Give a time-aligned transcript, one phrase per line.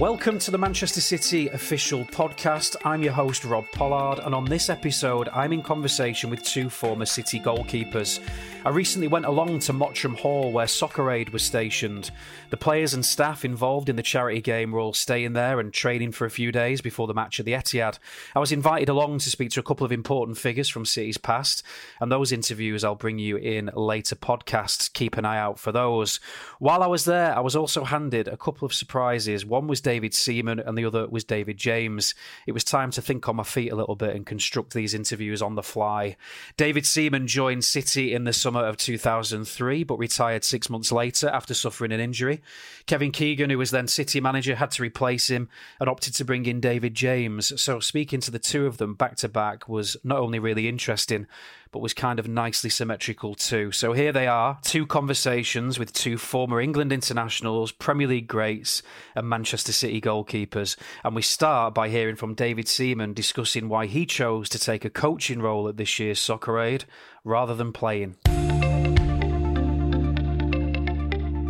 [0.00, 2.74] Welcome to the Manchester City official podcast.
[2.84, 7.06] I'm your host, Rob Pollard, and on this episode, I'm in conversation with two former
[7.06, 8.18] City goalkeepers.
[8.66, 12.10] I recently went along to Mottram Hall where Soccer Aid was stationed.
[12.48, 16.12] The players and staff involved in the charity game were all staying there and training
[16.12, 17.98] for a few days before the match at the Etihad.
[18.34, 21.62] I was invited along to speak to a couple of important figures from City's past,
[22.00, 24.92] and those interviews I'll bring you in later podcasts.
[24.92, 26.18] Keep an eye out for those.
[26.58, 29.44] While I was there, I was also handed a couple of surprises.
[29.44, 32.14] One was David Seaman, and the other was David James.
[32.46, 35.40] It was time to think on my feet a little bit and construct these interviews
[35.40, 36.16] on the fly.
[36.56, 41.54] David Seaman joined City in the summer of 2003, but retired six months later after
[41.54, 42.42] suffering an injury.
[42.86, 45.48] Kevin Keegan, who was then City manager, had to replace him
[45.78, 47.60] and opted to bring in David James.
[47.60, 51.26] So speaking to the two of them back to back was not only really interesting,
[51.74, 53.72] but was kind of nicely symmetrical too.
[53.72, 58.80] So here they are, two conversations with two former England internationals, Premier League greats,
[59.16, 60.76] and Manchester City goalkeepers.
[61.02, 64.90] And we start by hearing from David Seaman discussing why he chose to take a
[64.90, 66.84] coaching role at this year's Soccer Aid
[67.24, 68.14] rather than playing.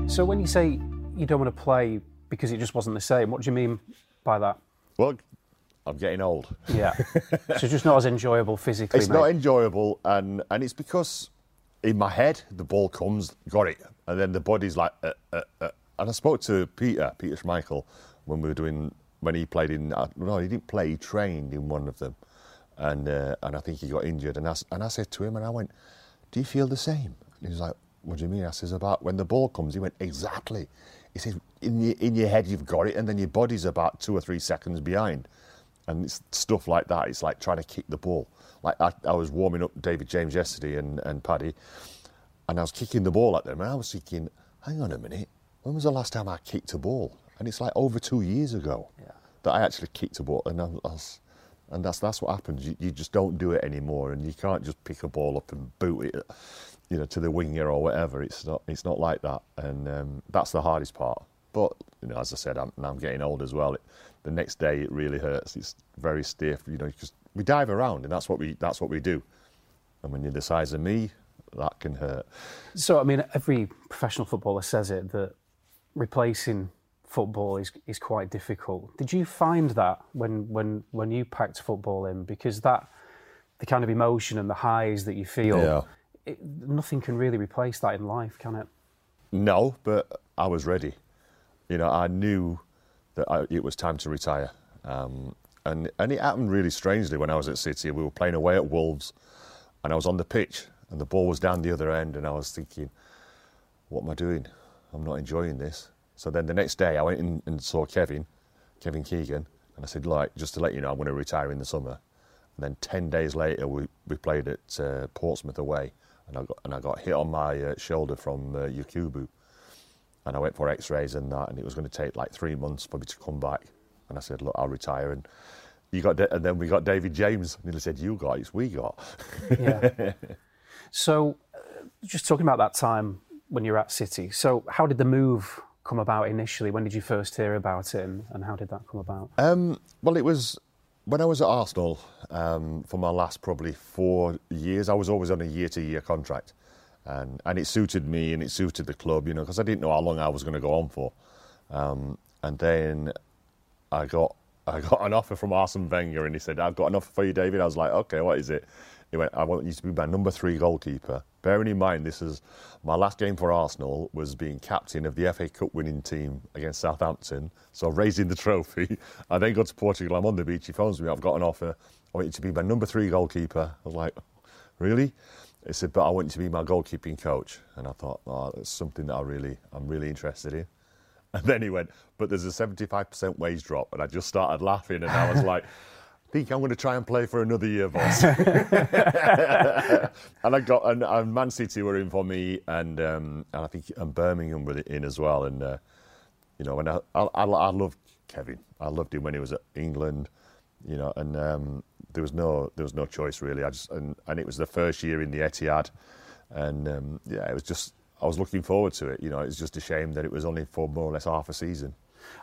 [0.08, 0.80] So when you say
[1.18, 2.00] you don't want to play
[2.30, 3.78] because it just wasn't the same, what do you mean
[4.24, 4.56] by that?
[4.96, 5.18] Well,
[5.86, 6.54] I'm getting old.
[6.68, 6.94] Yeah.
[6.94, 8.98] so it's just not as enjoyable physically.
[8.98, 9.14] It's mate.
[9.16, 11.30] not enjoyable, and and it's because
[11.82, 14.92] in my head the ball comes, got it, and then the body's like.
[15.02, 15.68] Uh, uh, uh.
[15.96, 17.84] And I spoke to Peter, Peter Schmeichel,
[18.24, 19.92] when we were doing when he played in.
[19.92, 20.90] Uh, no, he didn't play.
[20.90, 22.16] He trained in one of them,
[22.78, 24.36] and uh, and I think he got injured.
[24.36, 25.70] And I and I said to him, and I went,
[26.30, 28.72] "Do you feel the same?" And he was like, "What do you mean?" I says,
[28.72, 30.66] "About when the ball comes." He went, "Exactly."
[31.12, 34.00] He says, "In your in your head you've got it, and then your body's about
[34.00, 35.28] two or three seconds behind."
[35.86, 37.08] And it's stuff like that.
[37.08, 38.28] It's like trying to kick the ball.
[38.62, 41.54] Like I, I was warming up David James yesterday and, and Paddy,
[42.48, 44.28] and I was kicking the ball at them, and I was thinking,
[44.64, 45.28] hang on a minute,
[45.62, 47.16] when was the last time I kicked a ball?
[47.38, 49.12] And it's like over two years ago Yeah.
[49.42, 51.20] that I actually kicked a ball, and I was,
[51.70, 52.66] and that's that's what happens.
[52.66, 55.52] You, you just don't do it anymore, and you can't just pick a ball up
[55.52, 56.22] and boot it,
[56.90, 58.22] you know, to the winger or whatever.
[58.22, 61.22] It's not it's not like that, and um, that's the hardest part.
[61.52, 61.72] But
[62.02, 63.74] you know, as I said, I'm, I'm getting old as well.
[63.74, 63.82] It,
[64.24, 65.54] the next day it really hurts.
[65.56, 68.90] It's very stiff, you know, because we dive around, and that's what we that's what
[68.90, 69.22] we do.
[70.02, 71.10] And when you're the size of me,
[71.56, 72.26] that can hurt.
[72.74, 75.32] So, I mean, every professional footballer says it that
[75.94, 76.70] replacing
[77.06, 78.96] football is, is quite difficult.
[78.98, 82.24] Did you find that when, when, when you packed football in?
[82.24, 82.88] Because that,
[83.60, 85.80] the kind of emotion and the highs that you feel, Yeah.
[86.26, 88.66] it, nothing can really replace that in life, can it?
[89.32, 90.94] No, but I was ready.
[91.68, 92.60] You know, I knew
[93.14, 94.50] that I, it was time to retire.
[94.84, 95.34] Um,
[95.66, 97.90] and, and it happened really strangely when I was at City.
[97.90, 99.12] We were playing away at Wolves,
[99.82, 102.26] and I was on the pitch, and the ball was down the other end, and
[102.26, 102.90] I was thinking,
[103.88, 104.46] what am I doing?
[104.92, 105.88] I'm not enjoying this.
[106.16, 108.26] So then the next day, I went in and saw Kevin,
[108.80, 111.50] Kevin Keegan, and I said, like, just to let you know, I'm going to retire
[111.50, 111.98] in the summer.
[112.56, 115.92] And then 10 days later, we, we played at uh, Portsmouth away,
[116.28, 119.26] and I got, and I got hit on my uh, shoulder from uh, Yakubu.
[120.26, 122.32] And I went for x rays and that, and it was going to take like
[122.32, 123.62] three months for me to come back.
[124.08, 125.12] And I said, Look, I'll retire.
[125.12, 125.26] And
[125.92, 127.58] you got, Da- and then we got David James.
[127.62, 128.98] And he said, You got, it's we got.
[129.58, 130.12] Yeah.
[130.90, 131.58] so, uh,
[132.04, 134.30] just talking about that time when you're at City.
[134.30, 136.70] So, how did the move come about initially?
[136.70, 139.30] When did you first hear about it, and, and how did that come about?
[139.38, 140.58] Um, well, it was
[141.04, 144.88] when I was at Arsenal um, for my last probably four years.
[144.88, 146.54] I was always on a year-to-year contract,
[147.06, 149.80] and and it suited me and it suited the club, you know, because I didn't
[149.80, 151.12] know how long I was going to go on for.
[151.70, 153.12] Um, and then
[153.92, 154.34] I got
[154.66, 157.24] I got an offer from Arsene Wenger, and he said, "I've got an offer for
[157.24, 158.64] you, David." I was like, "Okay, what is it?"
[159.10, 162.22] He went, "I want you to be my number three goalkeeper." Bearing in mind, this
[162.22, 162.40] is
[162.82, 166.80] my last game for Arsenal was being captain of the FA Cup winning team against
[166.80, 168.98] Southampton, so raising the trophy.
[169.30, 170.16] I then go to Portugal.
[170.16, 170.66] I'm on the beach.
[170.66, 171.10] He phones me.
[171.10, 171.76] I've got an offer.
[172.14, 173.70] I want you to be my number three goalkeeper.
[173.74, 174.16] I was like,
[174.78, 175.12] "Really?"
[175.66, 178.52] He said, "But I want you to be my goalkeeping coach." And I thought, "Oh,
[178.54, 180.66] that's something that I really, I'm really interested in."
[181.34, 183.88] And then he went, but there's a 75% wage drop.
[183.92, 186.94] And I just started laughing and I was like, I think I'm going to try
[186.94, 188.22] and play for another year, boss.
[188.22, 188.38] and
[190.44, 193.90] I got, and, and Man City were in for me and, um, and I think
[193.96, 195.46] and Birmingham were in as well.
[195.46, 195.78] And, uh,
[196.60, 197.98] you know, and I, I, I, I loved
[198.28, 198.60] Kevin.
[198.80, 200.28] I loved him when he was at England,
[200.86, 201.82] you know, and um,
[202.14, 203.62] there was no, there was no choice really.
[203.62, 205.90] I just, and, and it was the first year in the Etihad.
[206.50, 209.20] And um, yeah, it was just, I was looking forward to it.
[209.22, 211.48] You know, it's just a shame that it was only for more or less half
[211.48, 211.94] a season.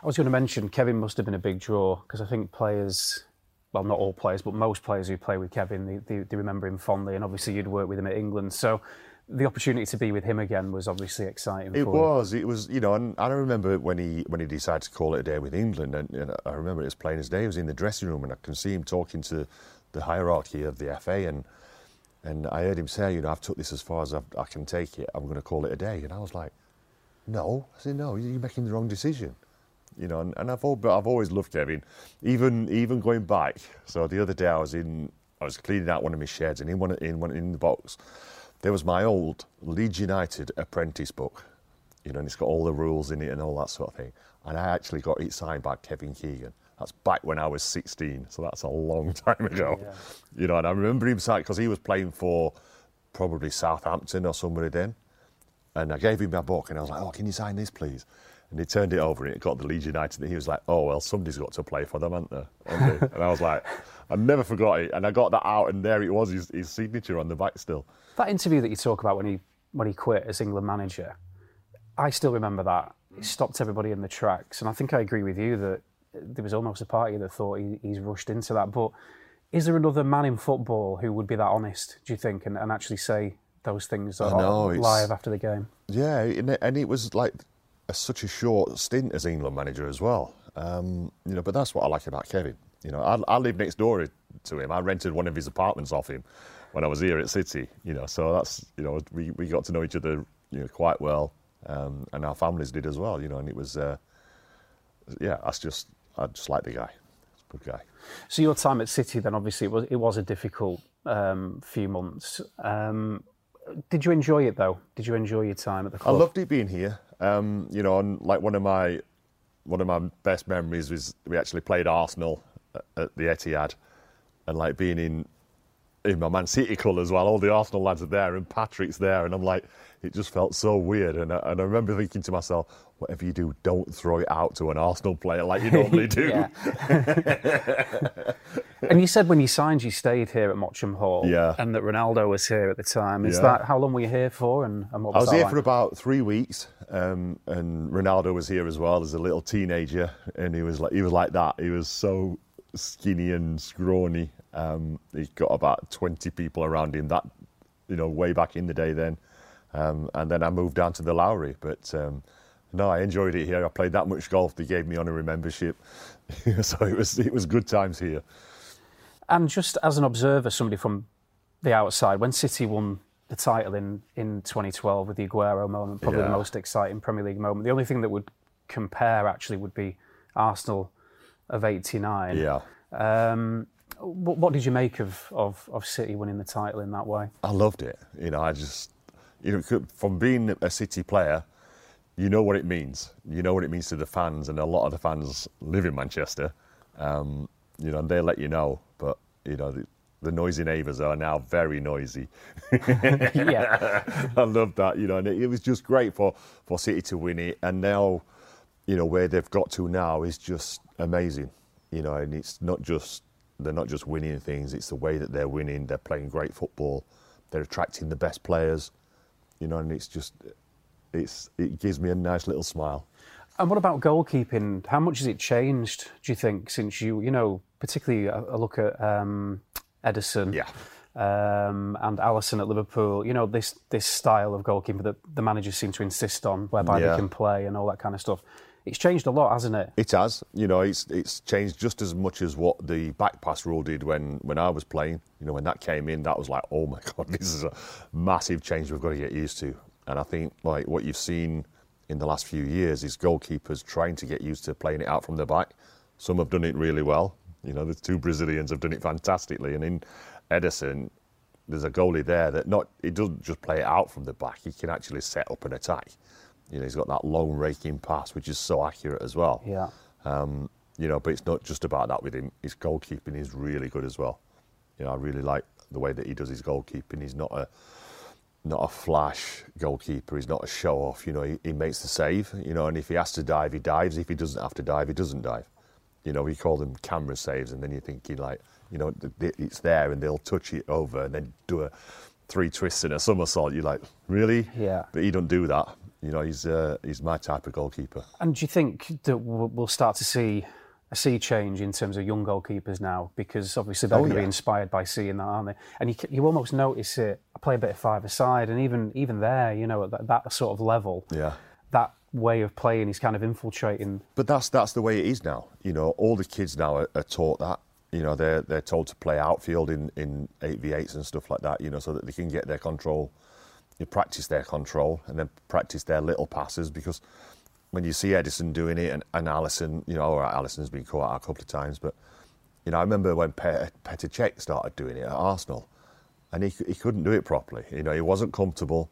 [0.02, 2.52] I was going to mention Kevin must have been a big draw because I think
[2.52, 3.24] players,
[3.72, 6.66] well, not all players, but most players who play with Kevin, they, they, they remember
[6.66, 8.52] him fondly, and obviously you'd worked with him at England.
[8.52, 8.80] So
[9.32, 11.74] the opportunity to be with him again was obviously exciting.
[11.74, 12.32] It was.
[12.32, 12.68] It was.
[12.68, 15.38] You know, and, I remember when he when he decided to call it a day
[15.38, 17.42] with England, and, and I remember it was plain as day.
[17.42, 19.46] He was in the dressing room, and I can see him talking to
[19.92, 21.44] the hierarchy of the FA, and
[22.24, 24.44] and I heard him say, you know, I've took this as far as I've, I
[24.44, 25.08] can take it.
[25.14, 26.52] I'm going to call it a day, and I was like,
[27.26, 27.66] no.
[27.76, 29.34] I said, no, you're making the wrong decision.
[29.98, 31.82] You know, and, and I've al- but I've always loved Kevin,
[32.22, 33.56] even even going back.
[33.84, 36.60] So the other day I was in, I was cleaning out one of my sheds,
[36.60, 37.98] and in one in one in the box,
[38.62, 41.44] there was my old Leeds United apprentice book.
[42.04, 43.96] You know, and it's got all the rules in it and all that sort of
[43.96, 44.12] thing.
[44.44, 46.52] And I actually got it signed by Kevin Keegan.
[46.78, 49.78] That's back when I was 16, so that's a long time ago.
[49.80, 49.92] Yeah.
[50.36, 52.52] You know, and I remember him signing because he was playing for
[53.12, 54.94] probably Southampton or somebody then.
[55.74, 57.70] And I gave him my book and I was like, oh, can you sign this,
[57.70, 58.04] please?
[58.52, 60.20] And he turned it over and it got the Leeds United.
[60.20, 63.06] And he was like, oh, well, somebody's got to play for them, haven't they?
[63.14, 63.64] And I was like,
[64.10, 64.90] I never forgot it.
[64.92, 67.58] And I got that out and there it was, his, his signature on the back
[67.58, 67.86] still.
[68.16, 69.40] That interview that you talk about when he
[69.72, 71.16] when he quit as England manager,
[71.96, 72.94] I still remember that.
[73.16, 75.80] It stopped everybody in the tracks, and I think I agree with you that
[76.12, 78.70] there was almost a party that thought he, he's rushed into that.
[78.70, 78.90] But
[79.50, 81.98] is there another man in football who would be that honest?
[82.04, 83.34] Do you think, and, and actually say
[83.64, 85.68] those things know, live after the game?
[85.88, 87.34] Yeah, and it was like
[87.88, 90.34] a, such a short stint as England manager as well.
[90.56, 92.56] Um, you know, but that's what I like about Kevin.
[92.84, 94.06] You know, I, I live next door
[94.44, 94.72] to him.
[94.72, 96.24] I rented one of his apartments off him
[96.72, 97.68] when I was here at City.
[97.84, 100.68] You know, so that's you know we, we got to know each other you know
[100.68, 101.32] quite well,
[101.66, 103.22] um, and our families did as well.
[103.22, 103.96] You know, and it was uh,
[105.20, 106.90] yeah, that's just I just like the guy.
[107.48, 107.80] Good guy.
[108.28, 111.88] So your time at City, then obviously it was it was a difficult um, few
[111.88, 112.40] months.
[112.58, 113.22] Um,
[113.90, 114.78] did you enjoy it though?
[114.96, 116.14] Did you enjoy your time at the club?
[116.14, 116.98] I loved it being here.
[117.22, 119.00] Um, you know, and like one of my
[119.64, 122.42] one of my best memories was we actually played Arsenal
[122.96, 123.74] at- the Etihad,
[124.46, 125.24] and like being in
[126.04, 129.24] in my Man City colours while all the Arsenal lads are there and Patrick's there,
[129.24, 129.64] and I'm like,
[130.02, 131.16] it just felt so weird.
[131.16, 134.56] And I, and I remember thinking to myself, whatever you do, don't throw it out
[134.56, 136.44] to an Arsenal player like you normally do.
[138.90, 141.54] And you said when you signed, you stayed here at Mottram Hall, Yeah.
[141.58, 143.24] and that Ronaldo was here at the time.
[143.24, 143.42] Is Yeah.
[143.42, 144.64] that how long were you here for?
[144.64, 145.52] And, and what I was, was that here like?
[145.52, 150.10] for about three weeks, um, and Ronaldo was here as well as a little teenager,
[150.34, 151.54] and he was like he was like that.
[151.60, 152.38] He was so
[152.74, 154.30] skinny and scrawny.
[154.54, 157.06] Um, he got about twenty people around him.
[157.08, 157.24] That
[157.88, 159.16] you know, way back in the day then,
[159.74, 161.54] um, and then I moved down to the Lowry.
[161.60, 162.22] But um,
[162.72, 163.64] no, I enjoyed it here.
[163.64, 164.56] I played that much golf.
[164.56, 165.76] They gave me honorary membership,
[166.62, 168.22] so it was it was good times here.
[169.32, 171.06] And just as an observer, somebody from
[171.62, 176.20] the outside, when City won the title in, in 2012 with the Aguero moment, probably
[176.20, 178.30] the most exciting Premier League moment, the only thing that would
[178.68, 179.96] compare actually would be
[180.36, 180.92] Arsenal
[181.48, 182.36] of 89.
[182.36, 182.60] Yeah.
[182.92, 183.66] Um,
[183.98, 187.30] what, what did you make of, of, of City winning the title in that way?
[187.42, 187.98] I loved it.
[188.20, 188.90] You know, I just,
[189.42, 191.42] you know, from being a City player,
[192.16, 193.14] you know what it means.
[193.26, 195.86] You know what it means to the fans, and a lot of the fans live
[195.86, 196.52] in Manchester.
[196.98, 197.48] Um,
[197.82, 198.80] you know, and they let you know.
[198.98, 199.86] But you know, the,
[200.22, 202.28] the noisy neighbours are now very noisy.
[202.72, 204.30] yeah.
[204.36, 204.98] I love that.
[204.98, 206.34] You know, and it, it was just great for
[206.66, 208.22] for City to win it, and now,
[208.86, 211.50] you know, where they've got to now is just amazing.
[211.90, 213.24] You know, and it's not just
[213.58, 215.86] they're not just winning things; it's the way that they're winning.
[215.86, 217.04] They're playing great football.
[217.50, 218.92] They're attracting the best players.
[219.58, 220.34] You know, and it's just
[221.12, 223.06] it's it gives me a nice little smile.
[223.58, 224.86] And what about goalkeeping?
[224.86, 228.78] How much has it changed, do you think, since you, you know, particularly a, look
[228.78, 229.60] at um,
[230.04, 230.66] Ederson Yeah.
[231.16, 235.76] um, and Alisson at Liverpool, you know, this, this style of goalkeeper that the managers
[235.76, 237.10] seem to insist on, whereby Yeah.
[237.10, 238.40] they can play and all that kind of stuff.
[238.84, 239.90] It's changed a lot, hasn't it?
[239.96, 243.66] It has, you know, it's it's changed just as much as what the back pass
[243.66, 245.20] rule did when, when I was playing.
[245.40, 247.72] You know, when that came in, that was like, oh my god, this is a
[248.12, 249.74] massive change we've got to get used to.
[250.06, 251.66] And I think like what you've seen
[252.08, 255.24] in the last few years is goalkeepers trying to get used to playing it out
[255.24, 255.70] from the back.
[256.18, 257.36] Some have done it really well.
[257.64, 260.02] You know, the two Brazilians have done it fantastically, and in
[260.50, 261.10] Ederson,
[261.68, 264.60] there's a goalie there that not he doesn't just play it out from the back.
[264.62, 266.10] He can actually set up an attack.
[266.70, 269.62] You know, he's got that long raking pass, which is so accurate as well.
[269.66, 269.90] Yeah.
[270.24, 272.50] Um, you know, but it's not just about that with him.
[272.62, 274.40] His goalkeeping is really good as well.
[274.98, 277.20] You know, I really like the way that he does his goalkeeping.
[277.20, 277.68] He's not a
[278.64, 280.36] not a flash goalkeeper.
[280.36, 281.26] He's not a show off.
[281.26, 282.52] You know, he, he makes the save.
[282.64, 284.18] You know, and if he has to dive, he dives.
[284.18, 285.68] If he doesn't have to dive, he doesn't dive.
[286.24, 288.60] You know, we call them camera saves, and then you're thinking like,
[288.90, 291.90] you know, it's there, and they'll touch it over, and then do a
[292.48, 293.72] three twists and a somersault.
[293.72, 294.68] You're like, really?
[294.76, 295.04] Yeah.
[295.12, 295.88] But he don't do that.
[296.22, 298.24] You know, he's uh, he's my type of goalkeeper.
[298.40, 300.64] And do you think that we'll start to see
[301.10, 304.38] a sea change in terms of young goalkeepers now because obviously they're Oh, going to
[304.38, 305.74] be inspired by seeing that, aren't they?
[306.00, 307.38] And you, you almost notice it.
[307.54, 310.26] I play a bit of five aside, and even even there, you know, at that,
[310.28, 311.52] that sort of level, Yeah.
[311.90, 314.22] that way of playing He's kind of infiltrating.
[314.34, 315.68] But that's that's the way it is now.
[315.82, 317.80] You know, all the kids now are, are taught that.
[318.10, 321.50] You know, they're they're told to play outfield in in eight v eights and stuff
[321.50, 321.80] like that.
[321.80, 323.30] You know, so that they can get their control,
[323.98, 326.90] you practice their control, and then practice their little passes.
[326.90, 327.20] Because
[327.90, 331.30] when you see Ederson doing it and, and Alisson, you know, right, Alisson's been caught
[331.30, 332.14] out a couple of times, but
[332.84, 335.88] you know, I remember when Pe- Petr Cech started doing it at Arsenal,
[336.52, 337.84] and he he couldn't do it properly.
[337.90, 339.10] You know, he wasn't comfortable.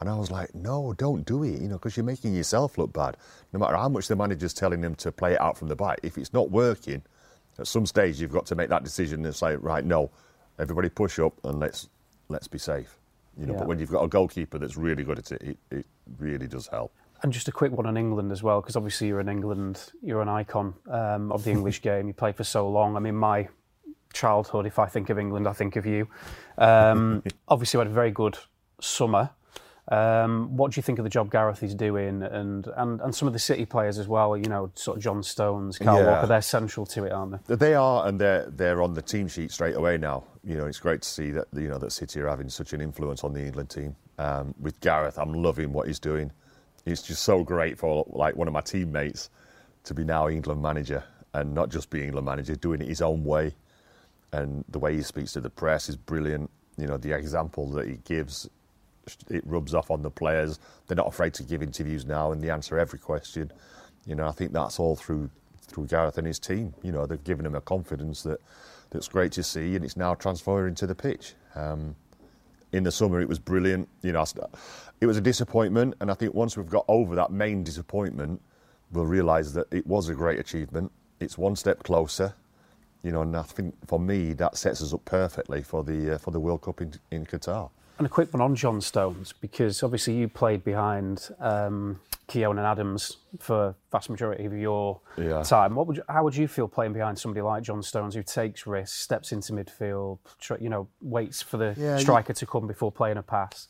[0.00, 2.92] And I was like, no, don't do it, you know, because you're making yourself look
[2.92, 3.16] bad.
[3.52, 6.00] No matter how much the manager's telling him to play it out from the back,
[6.02, 7.02] if it's not working,
[7.58, 10.10] at some stage you've got to make that decision and say, right, no,
[10.58, 11.88] everybody push up and let's
[12.30, 12.96] let's be safe.
[13.38, 13.58] You know, Yeah.
[13.58, 15.86] but when you've got a goalkeeper that's really good at it, it, it
[16.18, 16.92] really does help.
[17.22, 20.22] And just a quick one on England as well, because obviously you're in England, you're
[20.22, 22.06] an icon um, of the English game.
[22.06, 22.96] You played for so long.
[22.96, 23.48] I mean, my
[24.14, 26.08] childhood, if I think of England, I think of you.
[26.56, 28.38] Um, obviously, you had a very good
[28.80, 29.28] summer.
[29.90, 33.26] Um, what do you think of the job Gareth is doing, and, and, and some
[33.26, 34.36] of the City players as well?
[34.36, 36.06] You know, sort of John Stones, Kyle Yeah.
[36.12, 36.26] Walker.
[36.28, 37.56] They're central to it, aren't they?
[37.56, 40.22] They are, and they're they're on the team sheet straight away now.
[40.44, 42.80] You know, it's great to see that you know that City are having such an
[42.80, 43.96] influence on the England team.
[44.18, 46.30] Um, with Gareth, I'm loving what he's doing.
[46.86, 49.28] It's just so great for like one of my teammates
[49.84, 51.02] to be now England manager
[51.34, 53.54] and not just be England manager, doing it his own way.
[54.32, 56.50] And the way he speaks to the press is brilliant.
[56.76, 58.48] You know, the example that he gives,
[59.28, 60.58] it rubs off on the players.
[60.86, 63.52] They're not afraid to give interviews now, and they answer every question.
[64.06, 65.30] You know, I think that's all through
[65.62, 66.74] through Gareth and his team.
[66.82, 68.40] You know, they've given him a confidence that
[68.90, 71.34] that's great to see, and it's now transferring to the pitch.
[71.54, 71.94] Um,
[72.72, 73.88] in the summer, it was brilliant.
[74.02, 74.24] You know,
[75.00, 78.40] it was a disappointment, and I think once we've got over that main disappointment,
[78.92, 80.90] we'll realise that it was a great achievement.
[81.20, 82.34] It's one step closer.
[83.02, 86.18] You know, and I think for me that sets us up perfectly for the uh,
[86.18, 87.70] for the World Cup in, in Qatar.
[88.00, 92.66] And a quick one on John Stones, because obviously you played behind um, Keown and
[92.66, 95.42] Adams for vast majority of your Yeah.
[95.42, 95.74] time.
[95.74, 98.66] What would you, how would you feel playing behind somebody like John Stones, who takes
[98.66, 102.66] risks, steps into midfield, tr- you know, waits for the Yeah, you- striker to come
[102.66, 103.68] before playing a pass?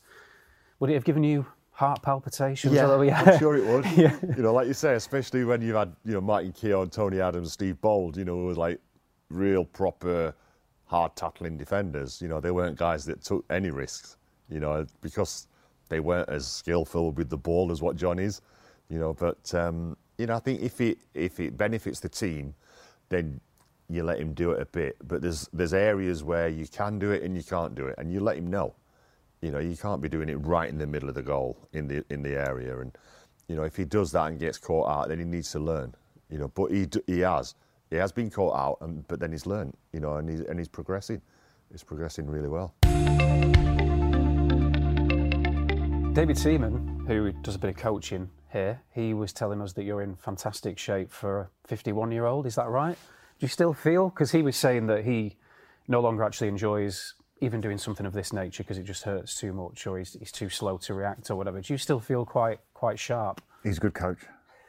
[0.79, 2.73] Would it have given you heart palpitations?
[2.73, 3.85] Yeah, Although, I'm sure it would.
[4.37, 7.51] You know, like you say, especially when you've had you know Martin Keown, Tony Adams,
[7.51, 8.15] Steve Bould.
[8.15, 8.79] You know, who was like
[9.29, 10.33] real proper
[10.85, 12.21] hard tackling defenders.
[12.21, 14.15] You know, they weren't guys that took any risks.
[14.51, 15.47] You know, because
[15.89, 18.41] they weren't as skillful with the ball as what John is.
[18.89, 22.53] You know, but um, you know, I think if it if it benefits the team,
[23.09, 23.39] then
[23.89, 24.95] you let him do it a bit.
[25.07, 28.11] But there's there's areas where you can do it and you can't do it, and
[28.11, 28.75] you let him know.
[29.41, 31.87] You know, you can't be doing it right in the middle of the goal in
[31.87, 32.79] the in the area.
[32.79, 32.95] And
[33.47, 35.93] you know, if he does that and gets caught out, then he needs to learn.
[36.29, 37.55] You know, but he he has
[37.89, 39.75] he has been caught out, and but then he's learned.
[39.93, 41.21] You know, and he's and he's progressing.
[41.71, 42.75] He's progressing really well.
[46.13, 50.01] David Seaman, who does a bit of coaching here, he was telling us that you're
[50.01, 52.45] in fantastic shape for a 51 year old.
[52.45, 52.95] Is that right?
[53.39, 54.09] Do you still feel?
[54.09, 55.37] Because he was saying that he
[55.87, 59.53] no longer actually enjoys even doing something of this nature because it just hurts too
[59.53, 61.61] much or he's, he's too slow to react or whatever.
[61.61, 63.41] Do you still feel quite quite sharp?
[63.63, 64.19] He's a good coach.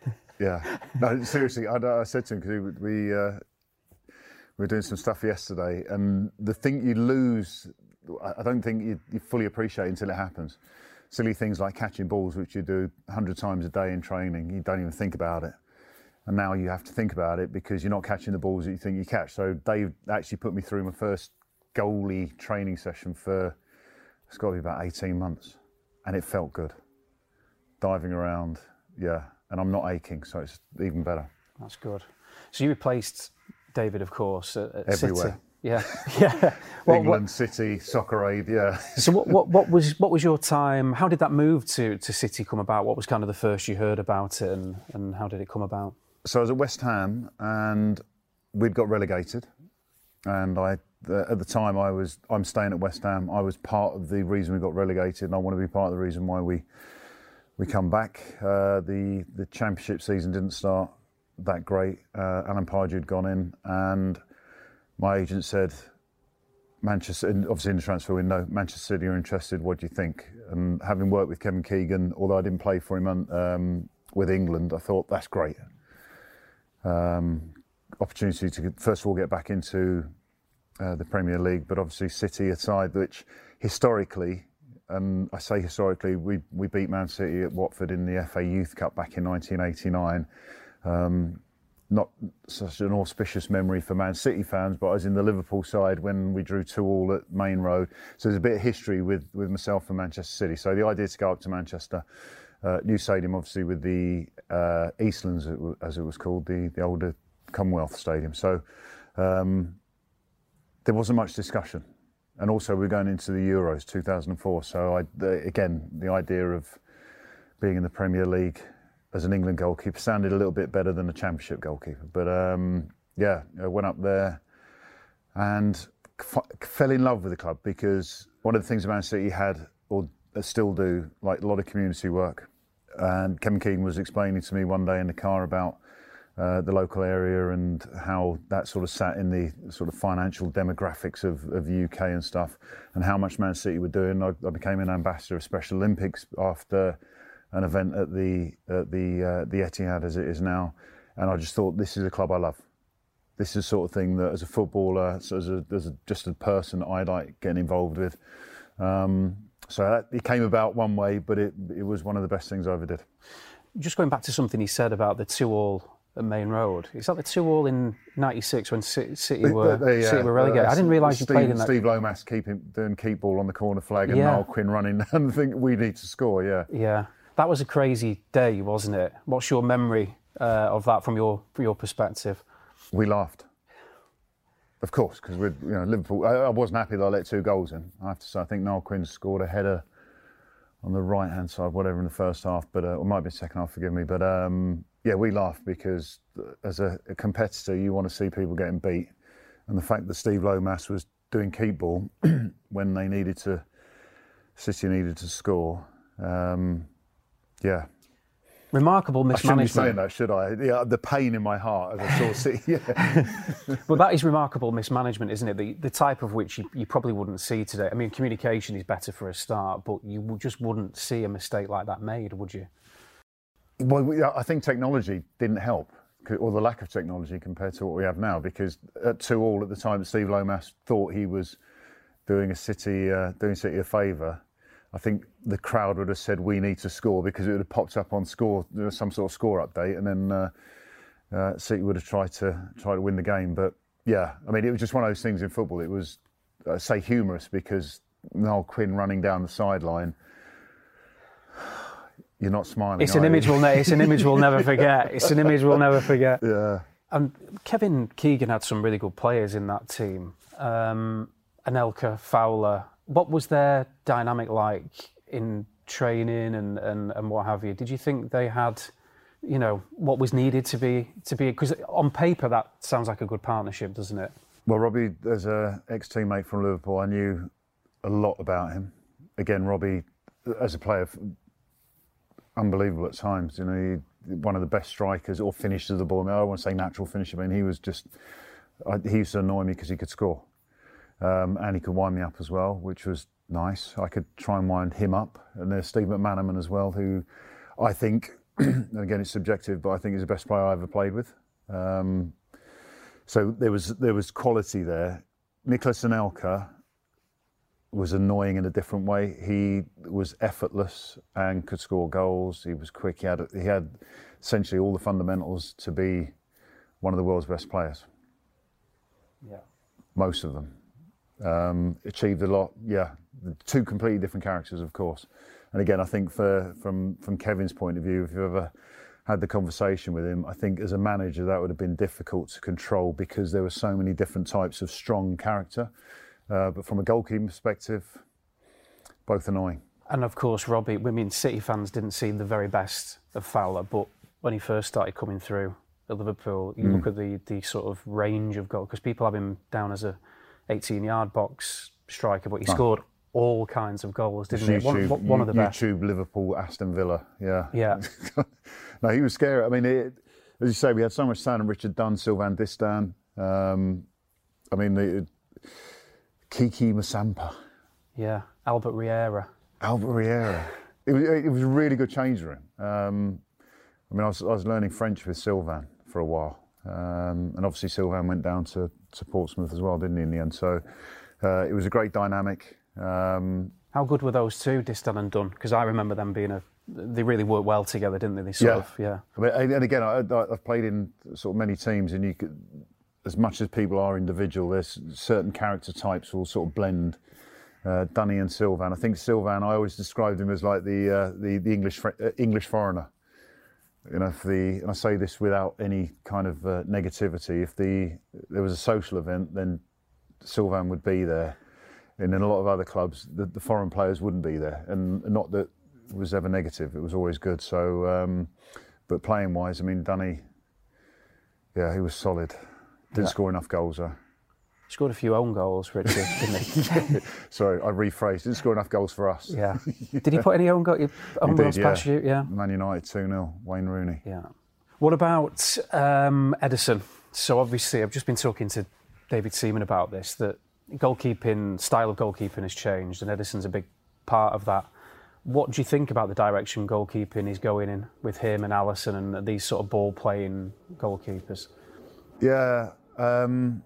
[0.40, 0.78] Yeah.
[1.00, 3.32] No, seriously, I, I said to him because we uh,
[4.08, 7.70] we were doing some stuff yesterday, and the thing you lose,
[8.24, 10.58] I- don't think you, you fully appreciate until it happens.
[11.12, 14.62] Silly things like catching balls, which you do 100 times a day in training, you
[14.62, 15.52] don't even think about it.
[16.26, 18.70] And now you have to think about it because you're not catching the balls that
[18.70, 19.34] you think you catch.
[19.34, 21.32] So Dave actually put me through my first
[21.74, 23.54] goalie training session for,
[24.26, 25.58] it's got to be about 18 months.
[26.06, 26.72] And it felt good
[27.82, 28.60] diving around,
[28.98, 29.24] yeah.
[29.50, 31.30] And I'm not aching, so it's even better.
[31.60, 32.02] That's good.
[32.52, 33.32] So you replaced
[33.74, 35.34] David, of course, at, at City.
[35.62, 35.82] Yeah,
[36.20, 36.54] yeah.
[36.84, 38.76] What- England, what- City, Soccer Aid, yeah.
[38.96, 40.92] So what, what, what was what was your time?
[40.92, 42.84] How did that move to, to City come about?
[42.84, 45.48] What was kind of the first you heard about it, and, and how did it
[45.48, 45.94] come about?
[46.24, 48.00] so I was at West Ham, and
[48.52, 49.46] we'd got relegated.
[50.24, 50.74] And I,
[51.28, 53.28] at the time, I was I'm staying at West Ham.
[53.30, 55.86] I was part of the reason we got relegated, and I want to be part
[55.86, 56.62] of the reason why we
[57.58, 58.20] we come back.
[58.40, 60.90] Uh, the the Championship season didn't start
[61.38, 61.98] that great.
[62.16, 64.20] Uh, Alan Pardew had gone in, and
[65.02, 65.74] my agent said,
[66.80, 69.60] Manchester, obviously in the transfer window, Manchester City are interested.
[69.60, 70.24] What do you think?
[70.50, 74.72] And having worked with Kevin Keegan, although I didn't play for him um, with England,
[74.72, 75.56] I thought that's great.
[76.84, 77.52] Um,
[78.00, 80.04] opportunity to first of all get back into
[80.80, 83.24] uh, the Premier League, but obviously City a side which
[83.58, 84.44] historically,
[84.88, 88.74] and I say historically, we we beat Man City at Watford in the FA Youth
[88.76, 90.26] Cup back in 1989.
[90.84, 91.40] Um,
[91.92, 92.08] not
[92.48, 95.98] such an auspicious memory for Man City fans, but I was in the Liverpool side
[95.98, 97.88] when we drew two all at Maine Road.
[98.16, 100.56] So there's a bit of history with, with myself and Manchester City.
[100.56, 102.02] So the idea to go up to Manchester,
[102.64, 105.46] uh, new stadium, obviously with the uh, Eastlands,
[105.82, 107.14] as it was called, the, the older
[107.52, 108.32] Commonwealth Stadium.
[108.32, 108.62] So
[109.16, 109.74] um,
[110.84, 111.84] there wasn't much discussion.
[112.38, 114.62] And also, we're going into the Euros 2004.
[114.62, 116.66] So I, the, again, the idea of
[117.60, 118.60] being in the Premier League
[119.14, 122.06] as an England goalkeeper sounded a little bit better than a Championship goalkeeper.
[122.12, 124.40] But um, yeah, I went up there
[125.34, 125.86] and
[126.18, 129.66] f- fell in love with the club because one of the things Man City had,
[129.88, 130.08] or
[130.40, 132.48] still do, like a lot of community work.
[132.98, 135.76] And Kevin Keegan was explaining to me one day in the car about
[136.38, 140.50] uh, the local area and how that sort of sat in the sort of financial
[140.50, 142.58] demographics of, of the UK and stuff,
[142.94, 144.22] and how much Man City were doing.
[144.22, 146.98] I, I became an ambassador of Special Olympics after
[147.52, 150.74] an event at the at the uh, the Etihad as it is now,
[151.16, 152.60] and I just thought this is a club I love.
[153.36, 156.26] This is the sort of thing that, as a footballer, as a, as a just
[156.26, 158.16] a person, I like getting involved with.
[158.78, 159.36] Um,
[159.68, 162.48] so that, it came about one way, but it it was one of the best
[162.48, 163.02] things I ever did.
[163.78, 166.88] Just going back to something he said about the two all at Maine Road.
[166.92, 170.66] Is that the two all in '96 when City were, they, they, City were relegated?
[170.66, 171.64] Uh, I didn't realise you played in that.
[171.64, 174.24] Steve Lomas keeping doing keep ball on the corner flag and yeah.
[174.24, 176.44] Niall Quinn running and think we need to score.
[176.44, 179.12] Yeah, yeah, that was a crazy day, wasn't it?
[179.24, 182.42] What's your memory uh, of that from your from your perspective?
[182.92, 183.44] We laughed.
[184.82, 186.26] Of course, because we're you know Liverpool.
[186.26, 187.90] I, I, wasn't happy that I let two goals in.
[188.04, 189.84] I have to say, I think Niall Quinn scored a header
[190.82, 193.30] on the right hand side, whatever in the first half, but uh, it might be
[193.30, 193.70] second half.
[193.70, 196.18] Forgive me, but um, yeah, we laughed because
[196.64, 199.08] as a, a, competitor, you want to see people getting beat,
[199.68, 202.10] and the fact that Steve Lomas was doing keep ball
[202.70, 203.62] when they needed to,
[204.56, 205.84] City needed to score.
[206.22, 206.86] Um,
[207.64, 207.86] yeah.
[208.72, 209.60] Remarkable mismanagement.
[209.60, 210.64] I shouldn't be saying that, should I?
[210.64, 212.62] Yeah, the pain in my heart as I saw City.
[212.66, 213.26] Yeah.
[213.86, 215.56] well, that is remarkable mismanagement, isn't it?
[215.58, 217.90] The, the type of which you, you, probably wouldn't see today.
[217.92, 221.68] I mean, communication is better for a start, but you just wouldn't see a mistake
[221.68, 222.66] like that made, would you?
[223.78, 225.92] Well, I think technology didn't help,
[226.38, 228.40] or the lack of technology compared to what we have now.
[228.40, 231.58] Because at two all at the time, Steve Lomas thought he was
[232.26, 234.40] doing a City uh, doing City a favour.
[234.94, 237.68] I think the crowd would have said we need to score because it would have
[237.68, 240.50] popped up on score some sort of score update, and then uh,
[241.34, 243.54] uh, City would have tried to try to win the game.
[243.54, 243.74] But
[244.04, 245.80] yeah, I mean, it was just one of those things in football.
[245.80, 246.18] It was
[246.66, 248.00] uh, say humorous because
[248.34, 250.14] Niall Quinn running down the sideline
[252.42, 253.00] you're not smiling.
[253.00, 253.60] It's an image we'll.
[253.60, 255.12] Ne- it's an image we'll never forget.
[255.14, 256.40] It's an image we'll never forget.
[256.52, 256.80] Yeah.
[257.12, 257.30] And
[257.64, 260.32] Kevin Keegan had some really good players in that team.
[260.58, 261.28] Um,
[261.66, 262.84] Anelka, Fowler.
[263.06, 267.74] What was their dynamic like in training and, and, and what have you?
[267.74, 268.82] Did you think they had,
[269.42, 271.50] you know, what was needed to be to be?
[271.50, 274.32] Because on paper that sounds like a good partnership, doesn't it?
[274.66, 277.50] Well, Robbie, as a ex-teammate from Liverpool, I knew
[278.04, 278.92] a lot about him.
[279.38, 280.02] Again, Robbie,
[280.60, 281.08] as a player,
[282.56, 283.58] unbelievable at times.
[283.58, 286.20] You know, he, one of the best strikers or finishers of the ball.
[286.20, 287.40] I, mean, I don't want to say natural finisher.
[287.42, 288.06] I mean, he was just
[288.86, 290.42] I, he used to annoy me because he could score,
[291.22, 293.94] um, and he could wind me up as well, which was nice.
[293.96, 295.38] I could try and wind him up.
[295.54, 297.24] And there's Steve McManaman as well, who
[297.80, 300.86] I think, and again it's subjective, but I think he's the best player I ever
[300.86, 301.32] played with.
[301.68, 302.32] Um,
[303.26, 305.24] so there was there was quality there.
[305.64, 306.68] Nicolas Anelka,
[307.92, 309.36] was annoying in a different way.
[309.46, 312.64] He was effortless and could score goals.
[312.64, 313.20] He was quick.
[313.20, 313.88] He had he had
[314.40, 316.30] essentially all the fundamentals to be
[317.00, 318.06] one of the world's best players.
[319.46, 319.58] Yeah,
[320.16, 320.74] most of them
[321.44, 322.72] um, achieved a lot.
[322.86, 323.10] Yeah,
[323.66, 325.26] two completely different characters, of course.
[325.72, 328.70] And again, I think for from from Kevin's point of view, if you ever
[329.24, 332.48] had the conversation with him, I think as a manager that would have been difficult
[332.50, 335.90] to control because there were so many different types of strong character.
[336.50, 338.04] Uh, but from a goalkeeping perspective,
[339.26, 339.80] both annoying.
[340.10, 343.84] And of course, Robbie, I mean, City fans didn't see the very best of Fowler,
[343.84, 344.06] but
[344.42, 345.74] when he first started coming through
[346.10, 346.96] at Liverpool, you mm.
[346.96, 350.04] look at the, the sort of range of goals, because people have him down as
[350.04, 350.18] a
[350.72, 353.00] 18 yard box striker, but he scored
[353.32, 355.06] all kinds of goals, didn't YouTube, he?
[355.06, 355.80] One, one of the best.
[355.80, 357.68] YouTube, Liverpool, Aston Villa, yeah.
[357.72, 358.00] Yeah.
[359.02, 359.64] no, he was scary.
[359.64, 360.12] I mean, it,
[360.60, 361.68] as you say, we had so much talent.
[361.68, 363.14] Richard Dunne, Sylvain Distin.
[363.36, 364.04] Um,
[364.70, 365.26] I mean, the,
[366.50, 367.54] Kiki Musampa.
[368.16, 369.48] Yeah, Albert Riera.
[369.80, 370.70] Albert Riera.
[371.06, 372.62] It was, it was a really good change room.
[372.78, 373.38] Um,
[374.10, 376.58] I mean, I was, I was, learning French with Sylvain for a while.
[376.84, 380.38] Um, and obviously, Sylvain went down to, to Portsmouth as well, didn't he, in the
[380.38, 380.54] end?
[380.54, 380.80] So
[381.42, 382.76] uh, it was a great dynamic.
[383.00, 385.48] Um, How good were those two, Distin and Dunne?
[385.50, 388.42] Because I remember them being a they really worked well together, didn't they?
[388.42, 388.76] They sort Yeah.
[388.78, 389.18] of yeah.
[389.54, 392.34] I mean, and again, I, I- I've played in sort of many teams, and you
[392.34, 392.58] could,
[393.24, 397.18] as much as people are individual, there's certain character types will sort of blend.
[397.84, 398.92] Uh, Dunny and Sylvain.
[398.92, 399.64] I think Sylvain.
[399.64, 403.08] I always described him as like the uh, the, the English uh, English foreigner.
[404.10, 407.62] You know, if the and I say this without any kind of uh, negativity.
[407.62, 408.18] If the
[408.50, 409.78] there was a social event, then
[410.44, 411.56] Sylvain would be there,
[412.18, 415.22] and in a lot of other clubs, the, the foreign players wouldn't be there, and
[415.24, 415.68] not that
[416.10, 416.96] it was ever negative.
[416.96, 417.60] It was always good.
[417.60, 418.48] So, um,
[419.06, 420.40] but playing wise, I mean, Danny,
[421.76, 422.54] yeah, he was solid.
[423.14, 423.30] Didn't Yeah.
[423.30, 424.12] score enough goals though.
[424.92, 427.20] Scored a few own goals, Richard, didn't he?
[427.48, 428.42] Sorry, I rephrased.
[428.42, 429.50] Didn't score enough goals for us.
[429.62, 429.78] Yeah.
[430.12, 431.08] Did he put any own, go-
[431.40, 432.20] own He goals did, past you?
[432.22, 432.42] Yeah.
[432.42, 434.20] Man United 2 0, Wayne Rooney.
[434.26, 434.42] Yeah.
[434.98, 437.00] What about um, Ederson?
[437.30, 438.84] So obviously, I've just been talking to
[439.30, 440.34] David Seaman about this.
[440.34, 440.58] That
[440.96, 443.84] goalkeeping style of goalkeeping has changed, and Ederson's a big
[444.26, 444.84] part of that.
[445.44, 449.14] What do you think about the direction goalkeeping is going in with him and Alisson
[449.16, 451.68] and these sort of ball playing goalkeepers?
[452.42, 453.82] Yeah, um,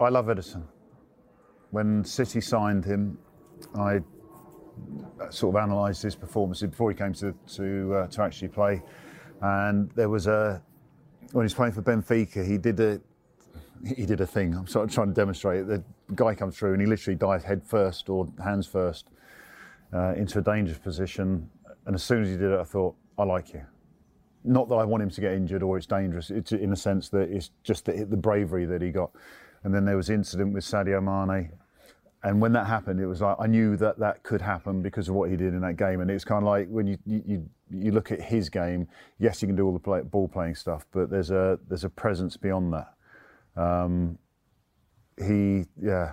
[0.00, 0.62] I love Ederson.
[1.70, 3.18] When City signed him,
[3.74, 4.00] I
[5.30, 8.82] sort of analysed his performances before he came to to, uh, to actually play,
[9.40, 10.62] and there was a
[11.32, 13.00] when he was playing for Benfica, he did a
[13.84, 14.54] he did a thing.
[14.54, 15.66] I'm sort of trying to demonstrate it.
[15.66, 15.82] The
[16.14, 19.10] guy comes through and he literally dives head first or hands first
[19.92, 21.50] uh, into a dangerous position,
[21.86, 23.62] and as soon as he did it, I thought, I like you
[24.44, 26.30] not that I want him to get injured or it's dangerous.
[26.30, 29.10] It's in a sense that it's just the, the bravery that he got.
[29.64, 31.50] And then there was incident with Sadio Mane,
[32.24, 35.14] and when that happened, it was like I knew that that could happen because of
[35.14, 36.00] what he did in that game.
[36.00, 38.88] And it's kind of like when you you, you, look at his game.
[39.18, 41.90] Yes, you can do all the play, ball playing stuff, but there's a there's a
[41.90, 42.94] presence beyond that.
[43.60, 44.18] Um,
[45.16, 46.12] he yeah.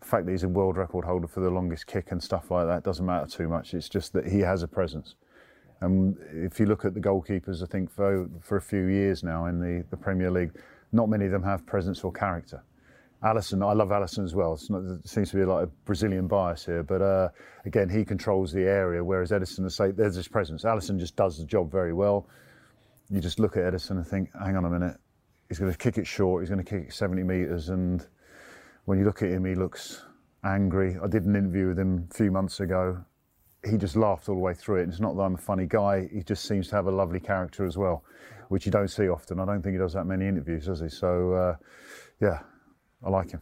[0.00, 2.66] The fact that he's a world record holder for the longest kick and stuff like
[2.66, 3.74] that doesn't matter too much.
[3.74, 5.16] It's just that he has a presence.
[5.80, 9.46] And if you look at the goalkeepers, I think for for a few years now
[9.46, 10.52] in the, the Premier League,
[10.90, 12.62] not many of them have presence or character.
[13.22, 14.58] Alisson, I love Alisson as well.
[14.68, 17.28] Not, it seems to be like a Brazilian bias here, but uh,
[17.64, 20.64] again, he controls the area, whereas Ederson, I say, there's his presence.
[20.64, 22.28] Alisson just does the job very well.
[23.10, 24.96] You just look at Ederson and think, hang on a minute,
[25.48, 28.06] he's going to kick it short, he's going to kick it 70 metres, and
[28.84, 30.04] when you look at him, he looks
[30.44, 30.96] angry.
[31.02, 33.04] I did an interview with him a few months ago,
[33.68, 34.82] he just laughed all the way through it.
[34.84, 36.08] And it's not that I'm a funny guy.
[36.12, 38.04] He just seems to have a lovely character as well,
[38.48, 39.40] which you don't see often.
[39.40, 40.88] I don't think he does that many interviews, does he?
[40.88, 41.56] So, uh,
[42.20, 42.40] yeah,
[43.04, 43.40] I like him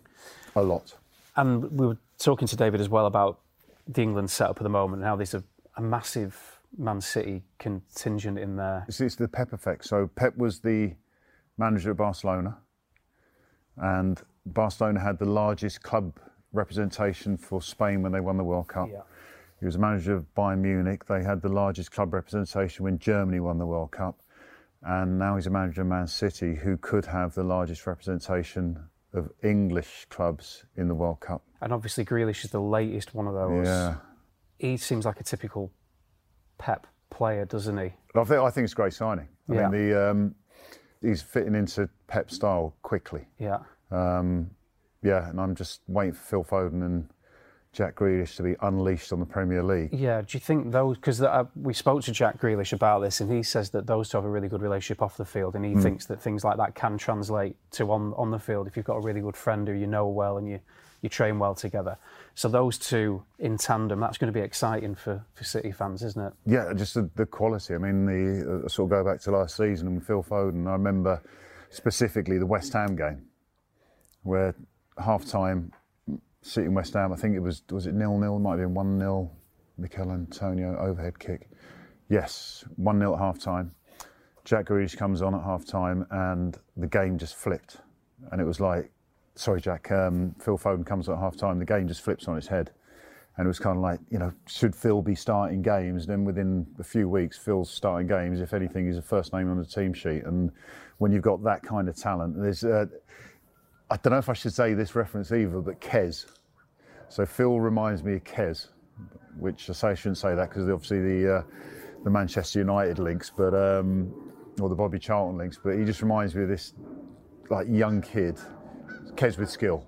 [0.55, 0.95] a lot.
[1.37, 3.40] And we were talking to David as well about
[3.87, 5.45] the England setup at the moment and how there's a,
[5.77, 8.85] a massive Man City contingent in there.
[8.88, 9.85] It's, it's the Pep effect.
[9.85, 10.95] So Pep was the
[11.59, 12.59] manager of Barcelona,
[13.77, 16.19] and Barcelona had the largest club
[16.53, 18.88] representation for Spain when they won the World Cup.
[18.92, 19.03] Yeah.
[19.59, 21.07] He was a manager of Bayern Munich.
[21.07, 24.21] They had the largest club representation when Germany won the World Cup.
[24.83, 28.79] And now he's a manager of Man City, who could have the largest representation
[29.17, 31.43] of English clubs in the World Cup.
[31.61, 33.67] And obviously, Grealish is the latest one of those.
[33.67, 33.97] Yeah.
[34.59, 35.73] He seems like a typical
[36.59, 37.93] Pep player, doesn't he?
[38.15, 39.29] I think, I think it's a great signing.
[39.51, 39.69] I Yeah.
[39.69, 40.35] mean, the, um,
[41.03, 43.27] he's fitting into Pep style quickly.
[43.39, 43.59] Yeah.
[43.91, 44.51] Um,
[45.03, 47.09] yeah, and I'm just waiting for Phil Foden and
[47.77, 49.93] Jack Grealish to be unleashed on the Premier League.
[49.93, 50.97] Yeah, do you think those?
[50.97, 54.17] Because uh, we spoke to Jack Grealish about this, and he says that those two
[54.17, 56.75] have a really good relationship off the field, and he thinks that things like that
[56.75, 59.75] can translate to on on the field if you've got a really good friend who
[59.75, 60.59] you know well and you
[61.03, 61.99] you train well together.
[62.35, 66.27] So those two in tandem, that's going to be exciting for for City fans, isn't
[66.29, 66.33] it?
[66.47, 67.75] Yeah, just the, the quality.
[67.75, 70.67] I mean, the uh, sort of go back to last season and Phil Foden.
[70.67, 71.23] I remember
[71.69, 73.27] specifically the West Ham game,
[74.23, 74.55] where
[74.97, 75.73] half time,
[76.47, 77.13] City West Ham.
[77.13, 78.39] I think it was was it nil nil?
[78.39, 79.31] Might have been one 0
[79.79, 81.51] Michail Antonio overhead kick.
[82.09, 83.73] Yes, one 0 at half time.
[84.45, 87.79] Jack Grealish comes on at half time, and the game just flipped.
[88.31, 88.93] And it was like,
[89.35, 89.91] sorry, Jack.
[89.91, 91.59] Um, Phil Foden comes at half time.
[91.59, 92.71] The game just flips on its head.
[93.37, 96.07] And it was kind of like, you know, should Phil be starting games?
[96.07, 98.41] Then within a few weeks, Phil's starting games.
[98.41, 100.25] If anything, he's the first name on the team sheet.
[100.25, 100.53] And
[100.99, 102.87] when you've got that kind of talent, there's, uh,
[103.90, 106.27] I don't know if I should say this reference either, but Kez.
[107.09, 108.68] So Phil reminds me of Kez,
[109.38, 111.42] which I say I shouldn't say that because obviously the uh,
[112.03, 115.59] the Manchester United links, but um, or the Bobby Charlton links.
[115.62, 116.75] But he just reminds me of this
[117.49, 118.38] like young kid,
[119.14, 119.87] Kez with skill.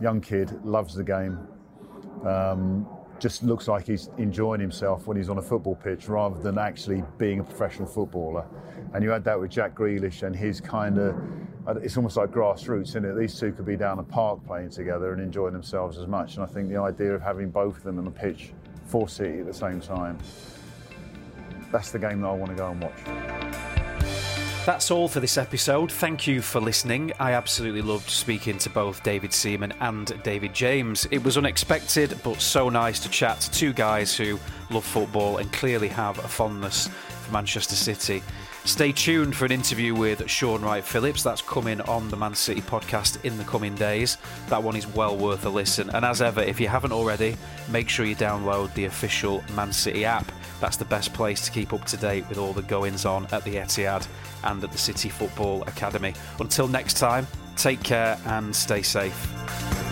[0.00, 1.48] Young kid loves the game
[2.24, 2.86] um,
[3.18, 7.02] just looks like he's enjoying himself when he's on a football pitch rather than actually
[7.18, 8.46] being a professional footballer.
[8.92, 11.16] And you had that with Jack Grealish and his kind of,
[11.82, 13.14] it's almost like grassroots, isn't it?
[13.14, 16.34] These two could be down a park playing together and enjoying themselves as much.
[16.34, 18.52] And I think the idea of having both of them on the pitch
[18.86, 20.18] for City at the same time
[21.74, 22.94] that's the game that I want to go and watch.
[24.64, 25.90] That's all for this episode.
[25.90, 27.12] Thank you for listening.
[27.18, 31.06] I absolutely loved speaking to both David Seaman and David James.
[31.10, 34.38] It was unexpected, but so nice to chat to two guys who
[34.70, 38.22] love football and clearly have a fondness for Manchester City.
[38.66, 41.22] Stay tuned for an interview with Shaun Wright-Phillips.
[41.22, 44.16] That's coming on the Man City podcast in the coming days.
[44.48, 45.90] That one is well worth a listen.
[45.90, 47.36] And as ever, if you haven't already,
[47.68, 50.32] make sure you download the official Man City app.
[50.60, 53.44] That's the best place to keep up to date with all the goings on at
[53.44, 54.08] the Etihad
[54.44, 56.14] and at the City Football Academy.
[56.40, 59.83] Until next time, take care and stay safe.